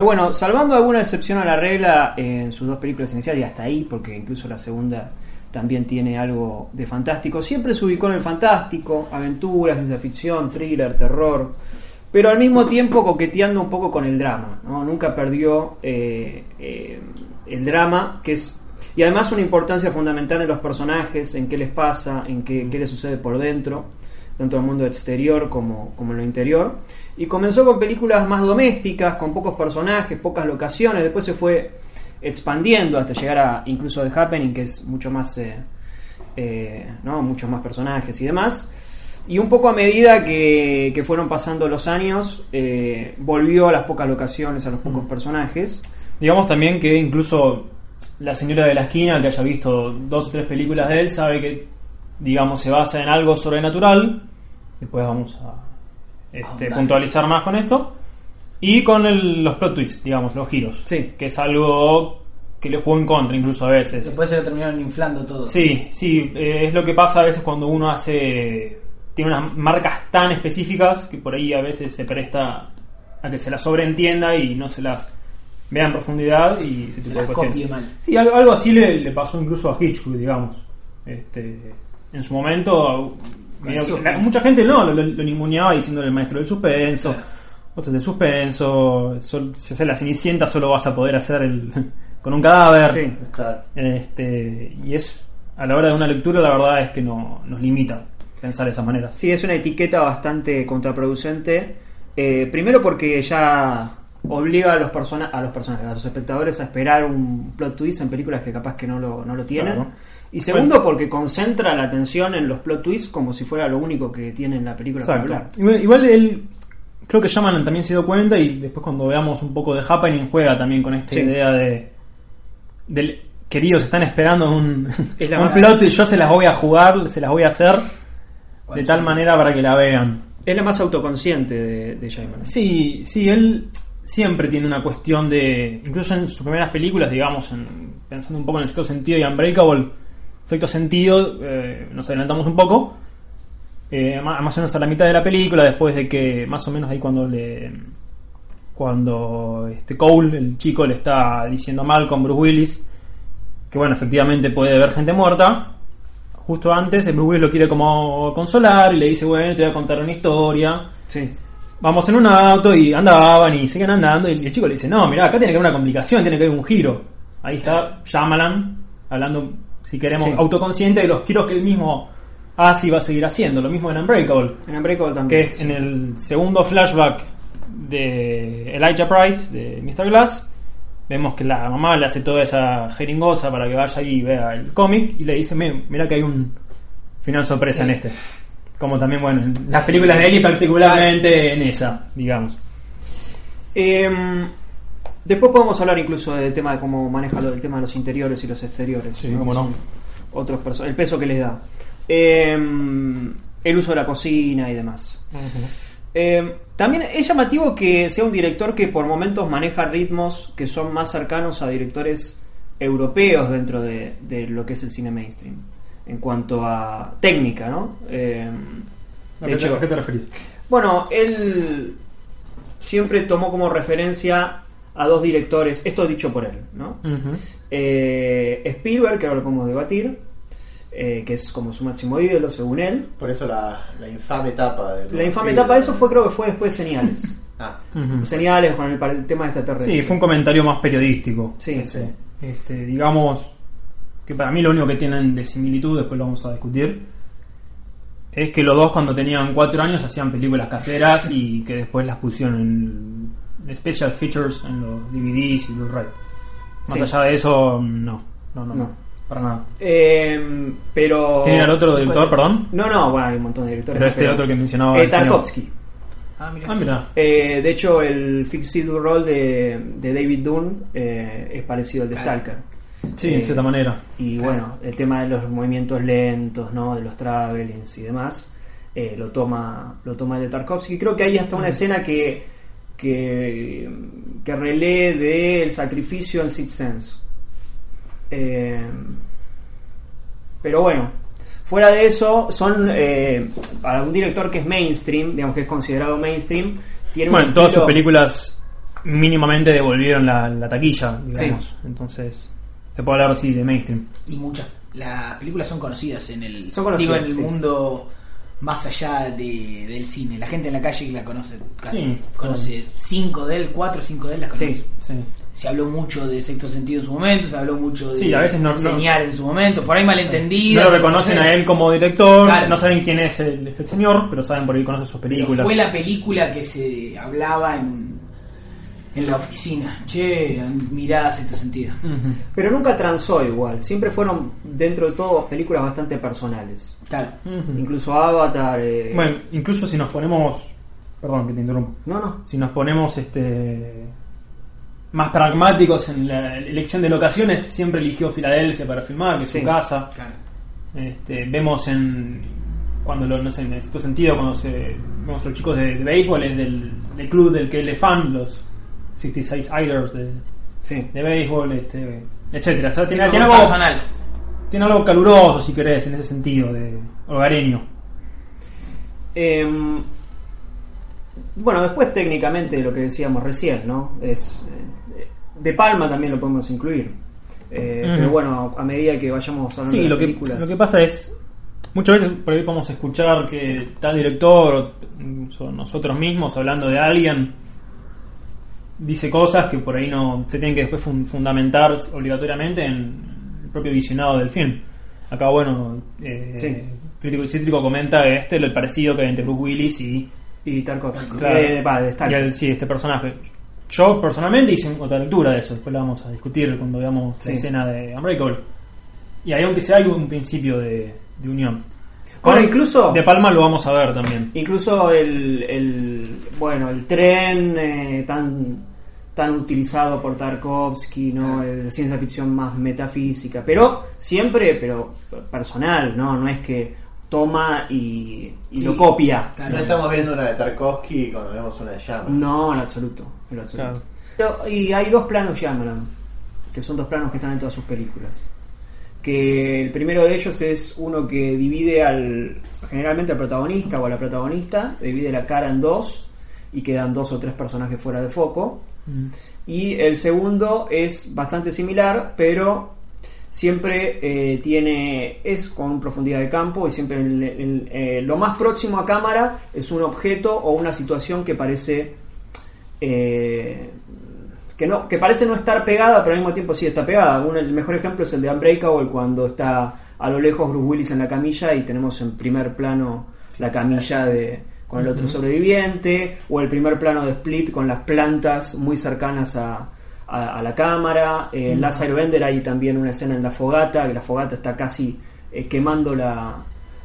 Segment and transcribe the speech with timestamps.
[0.00, 3.82] Bueno, salvando alguna excepción a la regla en sus dos películas iniciales y hasta ahí,
[3.82, 5.10] porque incluso la segunda
[5.50, 10.96] también tiene algo de fantástico, siempre se ubicó en el fantástico, aventuras, ciencia ficción, thriller,
[10.96, 11.52] terror,
[12.12, 14.84] pero al mismo tiempo coqueteando un poco con el drama, ¿no?
[14.84, 17.00] Nunca perdió eh, eh,
[17.46, 18.56] el drama, que es...
[18.94, 22.78] Y además una importancia fundamental en los personajes, en qué les pasa, en qué, qué
[22.78, 23.86] les sucede por dentro,
[24.36, 26.76] tanto en el mundo exterior como, como en lo interior.
[27.18, 31.02] Y comenzó con películas más domésticas, con pocos personajes, pocas locaciones.
[31.02, 31.72] Después se fue
[32.22, 35.56] expandiendo hasta llegar a incluso The Happening, que es mucho más, eh,
[36.36, 37.20] eh, ¿no?
[37.20, 38.72] muchos más personajes y demás.
[39.26, 43.82] Y un poco a medida que, que fueron pasando los años, eh, volvió a las
[43.82, 45.82] pocas locaciones, a los pocos personajes.
[46.20, 47.66] Digamos también que incluso
[48.20, 51.40] la señora de la esquina que haya visto dos o tres películas de él sabe
[51.40, 51.68] que,
[52.20, 54.22] digamos, se basa en algo sobrenatural.
[54.80, 55.67] Después vamos a
[56.40, 57.94] este, puntualizar más con esto.
[58.60, 60.80] Y con el- los plot twists, digamos, los giros.
[60.84, 61.12] Sí.
[61.16, 62.22] Que es algo
[62.60, 64.04] que le jugó en contra incluso a veces.
[64.06, 65.46] Después se lo terminaron inflando todo.
[65.46, 68.80] Sí, sí, eh, es lo que pasa a veces cuando uno hace.
[69.14, 72.70] Tiene unas marcas tan específicas que por ahí a veces se presta
[73.22, 75.12] a que se las sobreentienda y no se las
[75.70, 77.52] vea en profundidad y ese Se tipo de las cuestiones.
[77.52, 77.92] copie mal.
[78.00, 80.56] Sí, algo, algo así le, le pasó incluso a Hitchcock, digamos.
[81.04, 81.72] Este,
[82.12, 83.14] en su momento,
[83.60, 87.14] medio la- mucha gente no lo, lo, lo ninguneaba diciéndole el maestro del suspenso.
[87.74, 91.70] Otros de suspenso, sol- si haces la cenicienta solo vas a poder hacer el
[92.22, 92.92] con un cadáver.
[92.92, 93.12] Sí.
[93.30, 93.58] Claro.
[93.74, 95.20] Este, y es
[95.56, 98.04] a la hora de una lectura la verdad es que no, nos limita
[98.40, 99.14] pensar de esas maneras.
[99.14, 101.76] Sí, es una etiqueta bastante contraproducente.
[102.16, 103.90] Eh, primero porque ya
[104.28, 108.00] obliga a los, persona a los personajes, a los espectadores a esperar un plot twist
[108.00, 109.74] en películas que capaz que no lo, no lo tienen.
[109.74, 109.90] Claro.
[110.32, 114.12] Y segundo porque concentra la atención en los plot twists como si fuera lo único
[114.12, 115.60] que tiene en la película para Exacto.
[115.62, 115.80] hablar.
[115.80, 116.42] Igual, él
[117.06, 120.28] creo que Shyamalan también se dio cuenta y después cuando veamos un poco de Happening
[120.30, 121.20] juega también con esta Sí.
[121.20, 121.92] idea de
[122.86, 124.86] del queridos están esperando un,
[125.18, 127.76] Es un plot y yo se las voy a jugar, se las voy a hacer
[127.76, 127.82] de
[128.66, 130.22] ¿Cuál tal manera para que la vean.
[130.44, 132.44] Es la más autoconsciente de, de Shyamalan.
[132.44, 133.68] Sí, sí, él
[134.02, 135.80] siempre tiene una cuestión de.
[135.86, 139.22] Incluso en sus primeras películas, digamos, en- pensando un poco en el sexto sentido y
[139.24, 139.88] Unbreakable,
[140.48, 142.96] sexto sentido, eh, nos adelantamos un poco.
[143.90, 146.70] eh, más o menos a la mitad de la película, después de que, más o
[146.70, 147.72] menos ahí cuando le.
[148.74, 152.86] Cuando este Cole, el chico, le está diciendo mal con Bruce Willis,
[153.70, 155.72] que bueno, efectivamente puede ver gente muerta.
[156.34, 159.70] Justo antes, el Bruce Willis lo quiere como consolar y le dice, bueno, te voy
[159.70, 161.28] a contar una historia Sí.
[161.80, 165.08] vamos en un auto y andaban y siguen andando y el chico le dice, no,
[165.08, 167.02] mirá, acá tiene que haber una complicación, tiene que haber un giro.
[167.42, 168.78] Ahí está Shyamalan
[169.10, 169.52] hablando,
[169.88, 170.34] si queremos, Sí.
[170.36, 172.08] autoconsciente de los giros que él mismo
[172.56, 173.60] hace y va a seguir haciendo.
[173.62, 175.52] Lo mismo en Unbreakable, En Unbreakable también.
[175.52, 177.20] que en el segundo flashback
[177.88, 180.08] de Elijah Price, de Mr.
[180.10, 180.50] Glass,
[181.08, 184.54] vemos que la mamá le hace toda esa jeringosa para que vaya ahí y vea
[184.54, 186.52] el cómic y le dice, "Me- mira que hay un
[187.22, 187.88] final sorpresa Sí.
[187.88, 188.10] en este.
[188.78, 192.56] Como también, bueno, en las películas de él y particularmente en esa, digamos.
[193.74, 194.46] Em,
[195.28, 198.42] después podemos hablar incluso del tema de cómo maneja lo, el tema de los interiores
[198.42, 199.16] y los exteriores.
[199.16, 199.68] Sí, cómo no.
[200.32, 201.60] Otros perso- el peso que les da.
[202.08, 205.22] Em, el uso de la cocina y demás.
[206.14, 210.92] Em, también es llamativo que sea un director que por momentos maneja ritmos que son
[210.92, 212.42] más cercanos a directores
[212.80, 215.56] europeos dentro de, de lo que es el cine mainstream.
[216.06, 217.96] En cuanto a técnica, ¿no?
[218.08, 218.48] Em,
[219.42, 220.22] ¿A de qué, te, a qué te referís?
[220.70, 221.94] bueno, él
[222.80, 224.62] siempre tomó como referencia
[224.98, 226.96] a dos directores, esto dicho por él, ¿no?
[227.70, 230.18] Eh, Spielberg, que ahora lo podemos debatir,
[230.90, 233.06] eh, que es como su máximo ídolo según él.
[233.16, 236.30] Por eso la, la infame etapa de La infame etapa de eso fue, creo que
[236.30, 237.22] fue después de Señales.
[237.60, 237.80] Ah.
[238.22, 239.92] Señales con el, para el tema de extraterrestre.
[239.92, 241.56] Sí, fue un comentario más periodístico.
[241.58, 242.06] Sí, ese.
[242.06, 242.12] sí.
[242.40, 243.44] Este, digamos
[244.24, 247.02] que para mí lo único que tienen de similitud, después lo vamos a discutir,
[248.30, 252.18] es que los dos cuando tenían cuatro años hacían películas caseras y que después las
[252.18, 253.32] pusieron en
[253.74, 256.06] special features en los DVDs y Blu-ray.
[256.88, 257.02] Más Sí.
[257.02, 258.22] allá de eso, no,
[258.54, 258.90] no, no, No.
[259.28, 259.64] para nada.
[259.78, 261.42] Eh, pero.
[261.44, 262.68] ¿Quién era el otro director, perdón?
[262.72, 263.98] No, no, bueno, hay un montón de directores.
[263.98, 265.08] Pero este otro que mencionaba Eh.
[265.08, 265.68] Tarkovsky.
[266.40, 266.66] Ah, mira.
[266.70, 267.08] Ah, mira.
[267.16, 272.16] Eh, de hecho, el Fixed Roll de, de David Dunn eh, es parecido al de.
[272.16, 272.54] Stalker.
[273.16, 274.00] Sí, Eh, de cierta manera.
[274.18, 274.52] Y Claro.
[274.52, 276.94] bueno, el tema de los movimientos lentos, ¿no?
[276.94, 278.54] De los travelings y demás,
[278.94, 280.96] eh, lo toma lo toma el de Tarkovsky.
[280.98, 282.46] Creo que hay hasta una escena que
[282.98, 283.88] que,
[284.44, 287.16] que relee del sacrificio en Sixth Sense.
[288.30, 288.86] Eh,
[290.60, 291.10] pero bueno,
[291.64, 293.48] fuera de eso, son eh,
[293.80, 296.76] para un director que es mainstream, digamos que es considerado mainstream,
[297.14, 298.60] tiene Bueno, un todas sus películas
[299.04, 301.74] mínimamente devolvieron la, la taquilla, digamos.
[301.84, 302.50] Entonces,
[302.94, 304.06] se puede hablar así de mainstream.
[304.26, 304.66] Y muchas.
[304.94, 306.72] Las películas son conocidas en el.
[306.72, 307.40] Son conocidas, digo, en el sí.
[307.40, 308.10] mundo
[308.60, 310.38] más allá de- del cine.
[310.38, 311.58] La gente en la calle la conoce.
[311.80, 311.96] Casi.
[311.98, 314.84] Sí, conoce cinco de él, cuatro o cinco de él las conoce.
[314.98, 315.12] Sí.
[315.54, 318.40] Se habló mucho de sexto sentido en su momento, se habló mucho de Sí, a
[318.42, 320.84] veces no- no- señal en su momento, por ahí malentendido.
[320.84, 322.68] No lo reconocen a él como director, Claro.
[322.68, 325.64] no saben quién es el, este señor, pero saben por ahí conocen sus Pero películas.
[325.64, 328.17] fue la película que se hablaba en,
[329.18, 329.98] en la oficina.
[330.06, 331.94] Che, mirá sexto sentido.
[332.54, 333.82] Pero nunca transó igual.
[333.82, 336.96] Siempre fueron, dentro de todo, películas bastante personales.
[337.08, 337.28] Claro.
[337.76, 338.80] Incluso Avatar.
[338.80, 340.62] eh, Bueno, incluso si nos ponemos.
[341.20, 341.94] Perdón que te interrumpo.
[342.06, 342.44] No, no.
[342.46, 344.04] Si nos ponemos este
[345.12, 349.60] más pragmáticos en la elección de locaciones, siempre eligió Filadelfia para filmar, que es Sí.
[349.60, 350.10] su casa.
[350.14, 350.30] Claro.
[350.94, 352.42] Este, vemos en
[353.04, 356.04] cuando lo, no sé, en este sentido cuando se, vemos a los chicos de, de
[356.04, 358.64] béisbol es del, del club del que él es fan, los
[359.18, 360.30] 66 Iders de,
[360.80, 361.06] Sí.
[361.12, 362.22] de béisbol, este,
[362.52, 362.88] etcétera.
[362.88, 363.96] O sea, Sí, tiene, algo, personal.
[364.70, 367.82] tiene algo caluroso, si querés, en ese sentido, de hogareño.
[369.34, 370.02] Em,
[371.56, 374.12] bueno, después técnicamente lo que decíamos recién, ¿no?
[374.22, 374.62] Es
[375.16, 375.26] eh,
[375.60, 377.10] de Palma también lo podemos incluir.
[377.70, 378.02] Eh.
[378.16, 380.60] Pero bueno, a medida que vayamos hablando Sí, de lo las que, películas.
[380.60, 381.36] lo que pasa es,
[381.94, 384.92] muchas veces por ahí podemos escuchar que tal director, o
[385.22, 387.52] incluso nosotros mismos hablando de alguien,
[388.98, 392.92] dice cosas que por ahí no se tienen que después fun- fundamentar obligatoriamente en
[393.64, 394.80] el propio visionado del film.
[395.30, 396.76] Acá, bueno, eh, Sí.
[397.20, 400.28] Crítico y Cítrico comenta este, el parecido que hay entre Bruce Willis y,
[400.64, 400.82] Y.
[400.82, 401.12] Claro.
[401.58, 401.82] Eh,
[402.30, 403.34] y el- sí, este personaje.
[403.90, 407.48] Yo personalmente hice otra lectura de eso, después la vamos a discutir cuando veamos Sí.
[407.48, 408.56] la escena de Unbreakable.
[409.44, 411.82] Y ahí, aunque sea hay un principio de, de unión.
[412.42, 414.50] Bueno, incluso- De Palma lo vamos a ver también.
[414.54, 416.28] Incluso el, el
[416.58, 418.76] bueno el tren eh, tan
[419.38, 421.62] tan utilizado por Tarkovsky, ¿no?
[421.62, 425.14] El de ciencia ficción más metafísica, pero siempre pero
[425.48, 426.36] personal, ¿no?
[426.36, 426.96] No es que
[427.28, 428.84] toma y, y Sí.
[428.84, 429.52] lo copia.
[429.54, 429.76] Claro.
[429.76, 432.28] No estamos viendo una de Tarkovsky cuando vemos una de llama.
[432.30, 434.02] No, en absoluto, en absoluto.
[434.36, 436.00] Pero- y hay dos planos Shyamalan,
[436.74, 438.42] que son dos planos que están en todas sus películas.
[439.22, 444.08] Que el primero de ellos es uno que divide al generalmente al protagonista o a
[444.08, 446.28] la protagonista, divide la cara en dos
[446.72, 448.80] y quedan dos o tres personajes fuera de foco.
[449.66, 452.94] Y el segundo es bastante similar, pero
[453.50, 458.56] siempre eh, tiene es con profundidad de campo y siempre el- el- eh, lo más
[458.56, 462.14] próximo a cámara es un objeto o una situación que parece
[463.00, 463.90] eh,
[464.76, 467.44] que no que parece no estar pegada, pero al mismo tiempo sí está pegada.
[467.44, 471.10] Un- el mejor ejemplo es el de Unbreakable cuando está a lo lejos Bruce Willis
[471.10, 473.26] en la camilla y tenemos en primer plano
[473.58, 478.00] la camilla de con el otro sobreviviente o el primer plano de Split con las
[478.00, 479.88] plantas muy cercanas a,
[480.26, 481.50] a- a la cámara.
[481.52, 484.74] Eh, En Last Airbender hay también una escena en la fogata, que la fogata está
[484.74, 485.18] casi
[485.52, 486.56] eh, quemando la,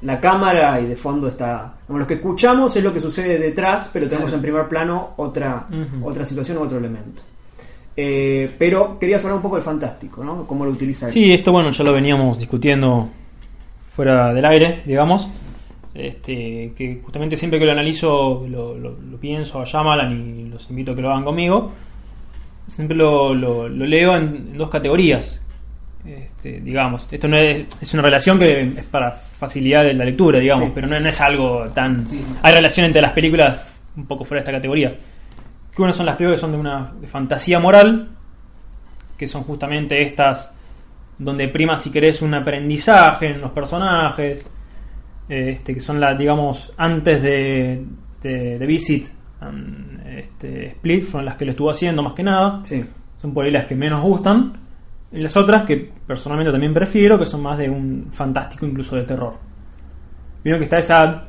[0.02, 1.74] la cámara y de fondo está...
[1.86, 5.68] Como lo que escuchamos es lo que sucede detrás, pero tenemos en primer plano otra,
[6.02, 7.22] otra situación otro elemento.
[7.96, 10.48] Eh, pero querías hablar un poco del fantástico, ¿no?
[10.48, 11.14] Cómo lo utiliza él.
[11.14, 13.10] Sí, esto bueno, ya lo veníamos discutiendo
[13.96, 15.30] fuera del aire, digamos.
[15.96, 20.68] Este, que justamente siempre que lo analizo lo, lo- lo pienso a Shyamalan y los
[20.70, 21.72] invito a que lo hagan conmigo.
[22.68, 23.34] Siempre lo,
[23.70, 25.42] leo en, en dos categorías.
[26.06, 30.40] Este, digamos, esto no es, es una relación que es para facilidad de la lectura,
[30.40, 30.72] digamos, Sí.
[30.76, 32.06] pero no, no es algo tan...
[32.06, 32.26] Sí, sí.
[32.42, 33.62] Hay relación entre las películas
[33.96, 34.92] un poco fuera de esta categoría.
[35.76, 38.10] Que una son las películas que son de una de fantasía moral,
[39.18, 40.56] que son justamente estas
[41.20, 44.50] donde prima si querés un aprendizaje en los personajes,
[45.34, 47.86] este, que son las, digamos, antes de,
[48.22, 49.08] de, de Visit
[49.42, 52.84] and, este, Split, fueron las que lo estuvo haciendo más que nada, Sí.
[53.22, 54.54] son por ahí las que menos gustan,
[55.12, 59.04] y las otras que personalmente también prefiero, que son más de un fantástico incluso de
[59.04, 59.34] terror.
[60.44, 61.26] Vieron que está esa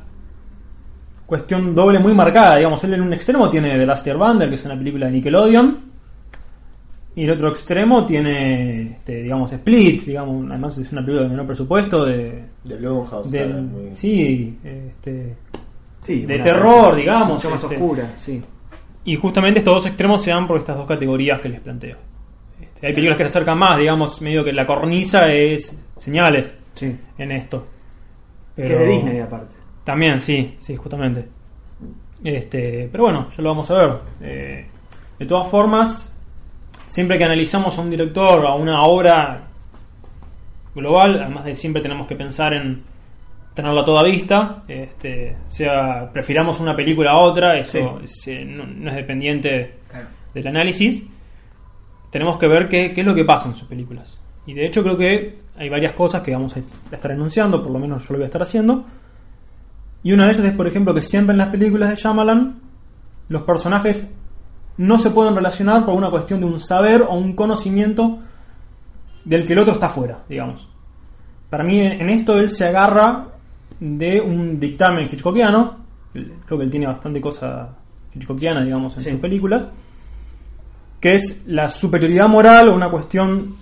[1.25, 4.65] cuestión doble muy marcada, digamos, él en un extremo tiene The Last Airbender, que es
[4.65, 5.94] una película de Nickelodeon,
[7.15, 11.45] y el otro extremo tiene, este, digamos, Split, digamos, además es una película de menor
[11.47, 13.29] presupuesto, de, De Blumhouse.
[13.31, 15.35] claro, muy- sí, este,
[16.01, 17.75] Sí, De terror, digamos, Mucho más este.
[17.77, 18.39] oscura, sí.
[19.05, 21.97] y justamente estos dos extremos se dan por estas dos categorías que les planteo.
[22.61, 26.95] Este, hay películas que se acercan más, digamos, medio que la cornisa es señales Sí.
[27.17, 27.65] en esto.
[28.55, 29.55] Que es de Disney aparte.
[29.83, 31.25] También, sí, sí, justamente.
[32.23, 33.91] Este, pero bueno, ya lo vamos a ver.
[34.21, 34.65] Eh,
[35.19, 36.14] de todas formas,
[36.87, 39.41] siempre que analizamos a un director o a una obra
[40.73, 42.83] global, además de siempre tenemos que pensar en
[43.53, 48.65] tenerla a toda vista, este, sea prefiramos una película a otra, eso es, eh, no,
[48.65, 50.07] no es dependiente Claro.
[50.33, 51.03] del análisis,
[52.09, 54.19] tenemos que ver qué, qué es lo que pasa en sus películas.
[54.45, 56.59] Y de hecho creo que hay varias cosas que vamos a
[56.93, 58.85] estar enunciando, por lo menos yo lo voy a estar haciendo.
[60.03, 62.59] Y una de ellas es, por ejemplo, que siempre en las películas de Shyamalan
[63.29, 64.13] los personajes
[64.77, 68.19] no se pueden relacionar por una cuestión de un saber o un conocimiento
[69.23, 70.67] del que el otro está fuera, digamos.
[71.49, 73.27] Para mí en esto él se agarra
[73.79, 75.77] de un dictamen hitchcockiano,
[76.13, 77.69] creo que él tiene bastante cosa
[78.13, 79.11] hitchcockiana, digamos, en Sí.
[79.11, 79.69] sus películas,
[80.99, 83.55] que es la superioridad moral o una cuestión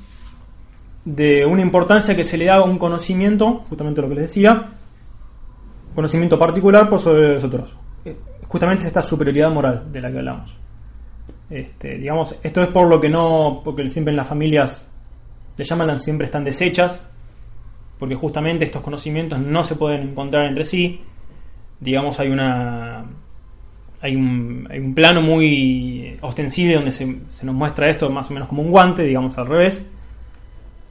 [1.06, 4.68] de una importancia que se le da a un conocimiento, justamente lo que les decía,
[5.96, 7.76] conocimiento particular por sobre los otros.
[8.06, 8.18] Eh,
[8.48, 10.56] Justamente es esta superioridad moral de la que hablamos.
[11.54, 14.90] Este, digamos, esto es por lo que no, porque siempre en las familias
[15.56, 17.08] de Shyamalan siempre están deshechas,
[18.00, 21.02] porque justamente estos conocimientos no se pueden encontrar entre sí.
[21.80, 23.06] Digamos, hay una
[24.02, 28.34] hay un, hay un plano muy ostensible donde se, se nos muestra esto más o
[28.34, 29.90] menos como un guante, digamos al revés,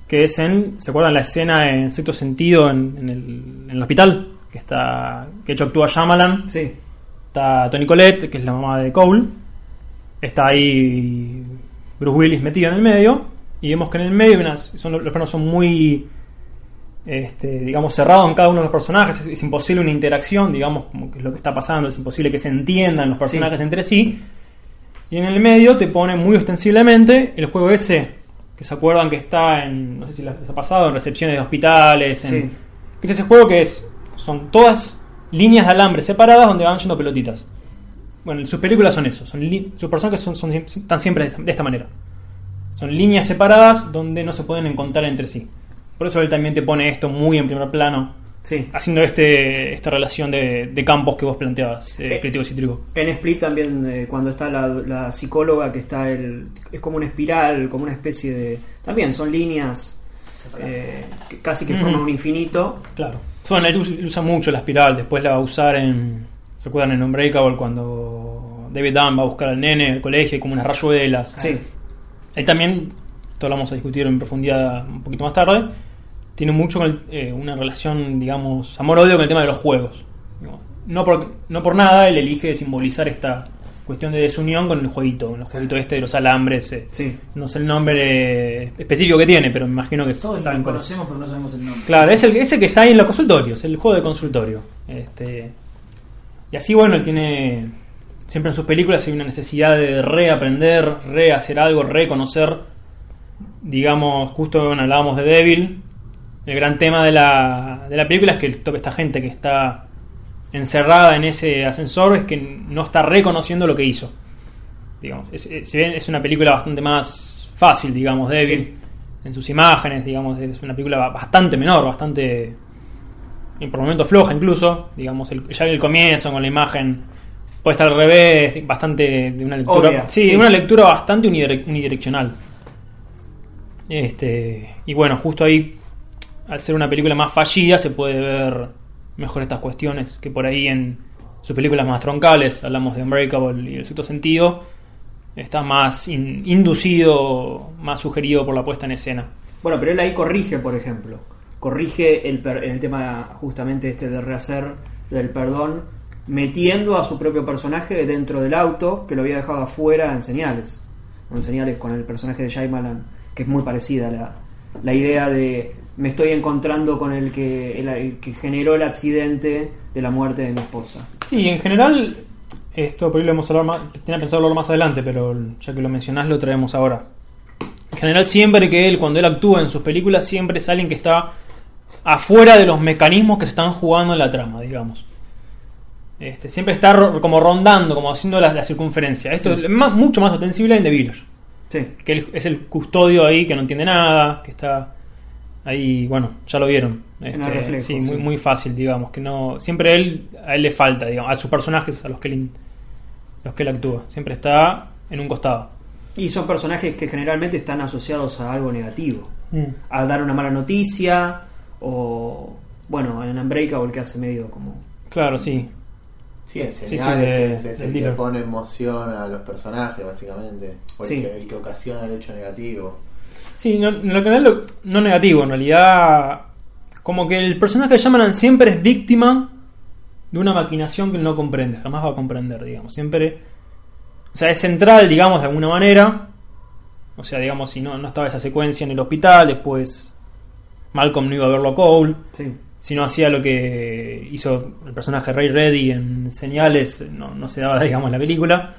[0.07, 3.83] que es en, ¿se acuerdan la escena en cierto sentido en, en el, en el
[3.83, 4.28] hospital?
[4.50, 6.73] Que está, que hecho actúa Shyamalan, Sí.
[7.26, 9.25] está Tony Collette, que es la mamá de Cole,
[10.23, 11.43] está ahí
[12.00, 13.26] Bruce Willis metido en el medio,
[13.61, 16.07] y vemos que en el medio unas- son, los planos son muy,
[17.05, 20.85] este, digamos, cerrados en cada uno de los personajes, es, es imposible una interacción, digamos,
[20.87, 23.64] como que es lo que está pasando, es imposible que se entiendan los personajes Sí.
[23.64, 24.23] entre sí,
[25.11, 28.23] y en el medio te pone muy ostensiblemente el juego ese,
[28.57, 31.41] que se acuerdan que está en, no sé si les ha pasado, en recepciones de
[31.41, 32.50] hospitales, en, Sí.
[33.00, 33.87] que es ese juego que es
[34.17, 37.45] son todas líneas de alambre separadas donde van yendo pelotitas.
[38.25, 41.62] Bueno, sus películas son eso, son li- sus personajes son, son- están siempre de esta
[41.62, 41.87] manera.
[42.76, 45.47] Son líneas separadas donde no se pueden encontrar entre sí.
[45.99, 48.69] Por eso él también te pone esto muy en primer plano, Sí.
[48.73, 52.81] haciendo este esta relación de, de campos que vos planteabas, eh, Eh, crítico cítrico.
[52.95, 56.49] En Split también, eh, cuando está la, la psicóloga, que está el.
[56.73, 58.59] Es como una espiral, como una especie de.
[58.85, 60.00] También son líneas
[60.61, 62.83] eh, que casi que forman un infinito.
[62.97, 63.21] Claro.
[63.49, 66.26] Bueno, él us- usa mucho la espiral, después la va a usar en.
[66.62, 70.40] ¿Se acuerdan en Unbreakable cuando David Dunn va a buscar al nene al colegio y
[70.40, 71.35] como unas rayuelas?
[71.37, 71.59] Sí.
[72.37, 72.92] Él también,
[73.33, 75.64] esto lo vamos a discutir en profundidad un poquito más tarde,
[76.37, 80.04] tiene mucho con el- eh, una relación, digamos, amor-odio con el tema de los juegos.
[80.87, 83.45] No por, no por nada él elige simbolizar esta
[83.85, 86.71] cuestión de desunión con el jueguito, con el jueguito este de los alambres.
[86.73, 86.87] eh.
[86.92, 87.16] Sí.
[87.35, 91.07] No sé el nombre eh, específico que tiene, pero me imagino que Todos lo conocemos,
[91.09, 91.83] pero no sabemos el nombre.
[91.87, 94.61] Claro, es el ese que está ahí en los consultorios, el juego de consultorio.
[94.87, 95.50] Este,
[96.52, 97.66] y así, bueno, él tiene.
[98.28, 102.56] Siempre en sus películas hay una necesidad de reaprender, rehacer algo, reconocer.
[103.62, 105.82] Digamos, justo bueno, hablábamos de Devil.
[106.47, 109.87] El gran tema de la, de la película es que esta gente que está
[110.52, 114.12] encerrada en ese ascensor es que no está reconociendo lo que hizo.
[115.00, 118.75] Digamos, es, es- si bien es una película bastante más fácil, digamos, Devil,
[119.23, 119.28] Sí.
[119.28, 122.56] en sus imágenes, digamos, es una película ba- bastante menor, bastante.
[123.62, 127.02] Y por momentos floja incluso, digamos, el, ya el comienzo con la imagen
[127.62, 129.88] puede estar al revés, bastante de una lectura.
[129.88, 130.37] Obvia, sí, sí.
[130.37, 132.33] una lectura bastante unidire- unidireccional.
[133.88, 135.76] Este, y bueno, justo ahí,
[136.49, 138.69] al ser una película más fallida, se puede ver
[139.16, 140.99] mejor estas cuestiones que por ahí en
[141.42, 144.64] sus películas más troncales, hablamos de Unbreakable y el sexto sentido,
[145.37, 149.26] está más in- inducido, más sugerido por la puesta en escena.
[149.62, 151.19] Bueno, pero él ahí corrige, por ejemplo.
[151.62, 154.75] Corrige el, el tema justamente este de rehacer
[155.11, 155.83] del perdón,
[156.26, 160.83] metiendo a su propio personaje dentro del auto que lo había dejado afuera en señales.
[161.33, 164.35] En señales con el personaje de Shyamalan, que es muy parecida
[164.83, 170.02] la, idea de me estoy encontrando con el que, el, que generó el accidente de
[170.02, 171.07] la muerte de mi esposa.
[171.28, 172.16] Sí, en general,
[172.75, 175.81] esto por ahí lo hemos hablado más, tenía pensado hablarlo más adelante, pero ya que
[175.81, 177.04] lo mencionás lo traemos ahora.
[177.92, 180.95] En general, siempre que él, cuando él actúa en sus películas, siempre es alguien que
[180.95, 181.35] está
[182.04, 185.04] afuera de los mecanismos que se están jugando en la trama, digamos.
[186.21, 189.32] Este, siempre está ro- como rondando, como haciendo la, la circunferencia.
[189.32, 189.62] Esto Sí.
[189.64, 191.23] es más- mucho más ostensible en The Village,
[191.68, 194.94] Sí, que él es el custodio ahí que no entiende nada, que está
[195.64, 197.02] ahí, bueno, ya lo vieron.
[197.21, 198.23] Este, reflejo, sí, muy, sí.
[198.23, 202.04] muy fácil, digamos, que no siempre él a él le falta, digamos, a sus personajes
[202.04, 202.50] a los que él,
[203.44, 205.71] los que él actúa, siempre está en un costado.
[206.16, 209.28] y son personajes que generalmente están asociados a algo negativo.
[209.90, 211.40] a dar una mala noticia
[211.83, 212.55] o
[212.89, 214.77] bueno en Unbreakable que hace medio como
[215.09, 215.69] Claro, sí.
[216.47, 220.77] Sí, el sí, señal de- que es, el que pone emoción a los personajes, básicamente.
[220.99, 221.23] O el, Sí.
[221.23, 222.99] que, el que ocasiona el hecho negativo.
[223.57, 226.41] Sí, no, en lo que no es lo- no negativo, en realidad
[227.03, 229.51] como que el personaje de Shyamalan siempre es víctima
[230.31, 232.95] de una maquinación que él no comprende, jamás va a comprender, digamos.
[232.95, 233.39] Siempre
[234.35, 236.29] O sea, es central, digamos, de alguna manera.
[237.17, 240.12] O sea, digamos, si no, no estaba esa secuencia en el hospital, después
[240.92, 242.14] Malcolm no iba a verlo a Cole.
[242.32, 242.54] Sí.
[242.78, 247.61] Si no hacía lo que hizo el personaje Ray Reddy en Señales, no, no se
[247.61, 248.75] daba, digamos, la película.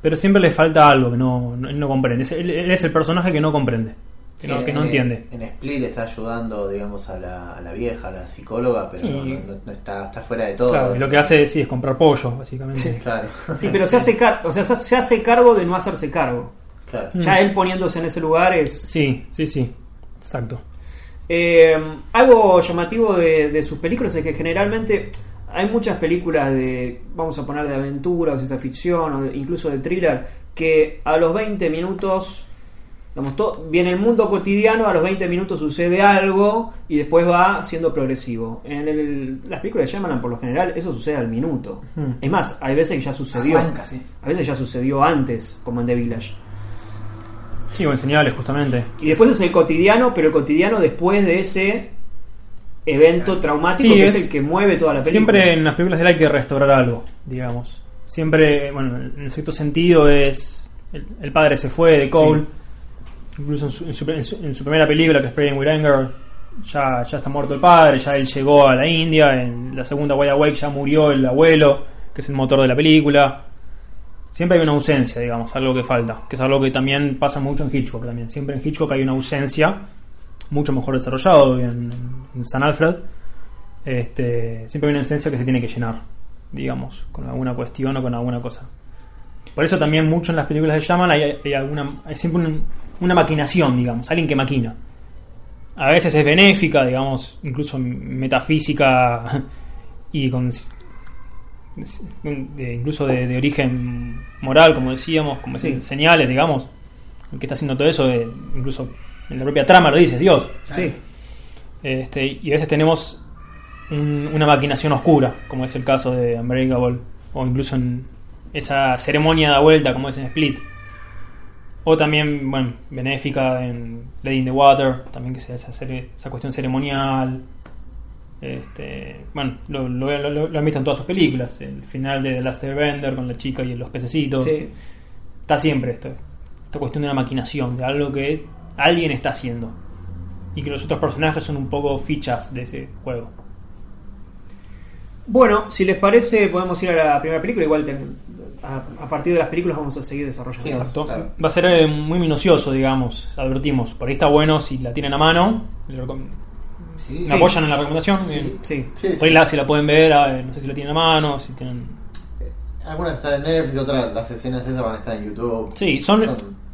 [0.00, 2.22] Pero siempre le falta algo que no, no, él no comprende.
[2.24, 3.94] Es- Él, él es el personaje que no comprende,
[4.38, 5.26] que, Sí, no, que no en- entiende.
[5.30, 9.08] En Split está ayudando, digamos, a la, a la vieja, a la psicóloga, pero Sí.
[9.10, 10.72] no, no- no está, está fuera de todo.
[10.72, 12.80] Claro, y lo que hace sí, es comprar pollo, básicamente.
[12.82, 12.98] Sí.
[13.02, 16.10] Claro, Sí, pero se hace, car- o sea, se se hace cargo de no hacerse
[16.10, 16.52] cargo.
[16.90, 17.08] claro.
[17.14, 17.20] Mm.
[17.20, 18.82] Ya él poniéndose en ese lugar es...
[18.82, 19.74] Sí, sí, sí.
[20.20, 20.60] Exacto.
[21.28, 21.76] Eh,
[22.12, 25.10] algo llamativo de, de sus películas es que generalmente
[25.52, 29.70] hay muchas películas de, vamos a poner de aventura o ciencia ficción o de- incluso
[29.70, 32.44] de thriller, que a los 20 minutos,
[33.14, 37.94] digamos, viene el mundo cotidiano, a los 20 minutos sucede algo y después va siendo
[37.94, 38.60] progresivo.
[38.64, 41.82] En el- las películas de Shyamalan, por lo general, eso sucede al minuto.
[41.94, 42.14] Hmm.
[42.20, 43.58] Es más, hay veces que ya sucedió.
[43.58, 44.02] Arranca, sí.
[44.22, 46.34] A veces ya sucedió antes, como en The Village.
[47.76, 48.84] Sí, o en Señales, justamente.
[49.00, 51.90] Y después es el cotidiano, pero el cotidiano después de ese
[52.86, 55.32] evento traumático Sí, que es, es- el que mueve toda la película.
[55.32, 57.80] Siempre en las películas de él hay que restaurar algo, digamos.
[58.06, 60.68] Siempre, bueno, en cierto sentido es.
[60.92, 62.42] El, el padre se fue de Cole.
[63.38, 65.66] Incluso en su, en, su, en su- en su primera película, que es Praying with
[65.68, 66.06] Anger,
[66.66, 69.42] ya, ya está muerto el padre, ya él llegó a la India.
[69.42, 72.76] En la segunda Wide Awake ya murió el abuelo, que es el motor de la
[72.76, 73.42] película.
[74.34, 76.22] Siempre hay una ausencia, digamos, algo que falta.
[76.28, 78.28] Que es algo que también pasa mucho en Hitchcock también.
[78.28, 79.82] Siempre en Hitchcock hay una ausencia,
[80.50, 81.92] mucho mejor desarrollado en,
[82.42, 82.96] San Alfred.
[83.84, 86.00] Este, siempre hay una ausencia que se tiene que llenar,
[86.50, 88.62] digamos, con alguna cuestión o con alguna cosa.
[89.54, 92.64] Por eso también mucho en las películas de Shaman hay, alguna, hay siempre un-
[93.02, 94.74] una maquinación, digamos, alguien que maquina.
[95.76, 99.44] A veces es benéfica, digamos, incluso metafísica
[100.10, 100.50] y con
[101.76, 105.80] de- incluso de, de origen moral, como decíamos, como Sí.
[105.80, 106.68] señales, digamos.
[107.32, 108.90] El que está haciendo todo eso, eh, incluso
[109.30, 110.46] en la propia trama lo dice, es Dios.
[110.74, 110.92] Sí.
[111.82, 113.20] Este, y a veces tenemos
[113.90, 116.98] un- una maquinación oscura, como es el caso de Unbreakable,
[117.32, 118.06] o incluso en
[118.52, 120.58] esa ceremonia de vuelta, como es en Split.
[121.86, 126.30] O también, bueno, benéfica en Lady in the Water, también que sea esa, cere- esa
[126.30, 127.42] cuestión ceremonial.
[128.44, 131.60] Este, bueno, lo, lo- lo- lo han visto en todas sus películas.
[131.60, 134.44] El final de The Last Airbender con la chica y los pececitos.
[134.44, 134.68] Sí.
[135.40, 136.08] Está siempre esto.
[136.66, 138.44] Esta cuestión de una maquinación, de algo que
[138.76, 139.70] alguien está haciendo.
[140.54, 143.30] Y que los otros personajes son un poco fichas de ese juego.
[145.26, 147.64] Bueno, si les parece, podemos ir a la primera película.
[147.64, 148.16] Igual ten-
[148.62, 150.68] a, a partir de las películas vamos a seguir desarrollando.
[150.68, 151.06] Exacto.
[151.06, 151.30] claro.
[151.42, 153.28] Va a ser eh, muy minucioso, digamos.
[153.36, 153.94] Advertimos.
[153.94, 155.64] Por ahí está bueno si la tienen a mano.
[156.96, 158.20] Sí, ¿Me apoyan en la recomendación?
[158.26, 158.58] Sí.
[158.62, 158.86] Sí.
[158.94, 161.52] Sí, la, si la pueden ver, eh, no sé si la tienen a mano, si
[161.52, 161.86] tienen...
[162.84, 165.72] Algunas están en Netflix, otras las escenas esas van a estar en YouTube.
[165.74, 166.36] Sí, son,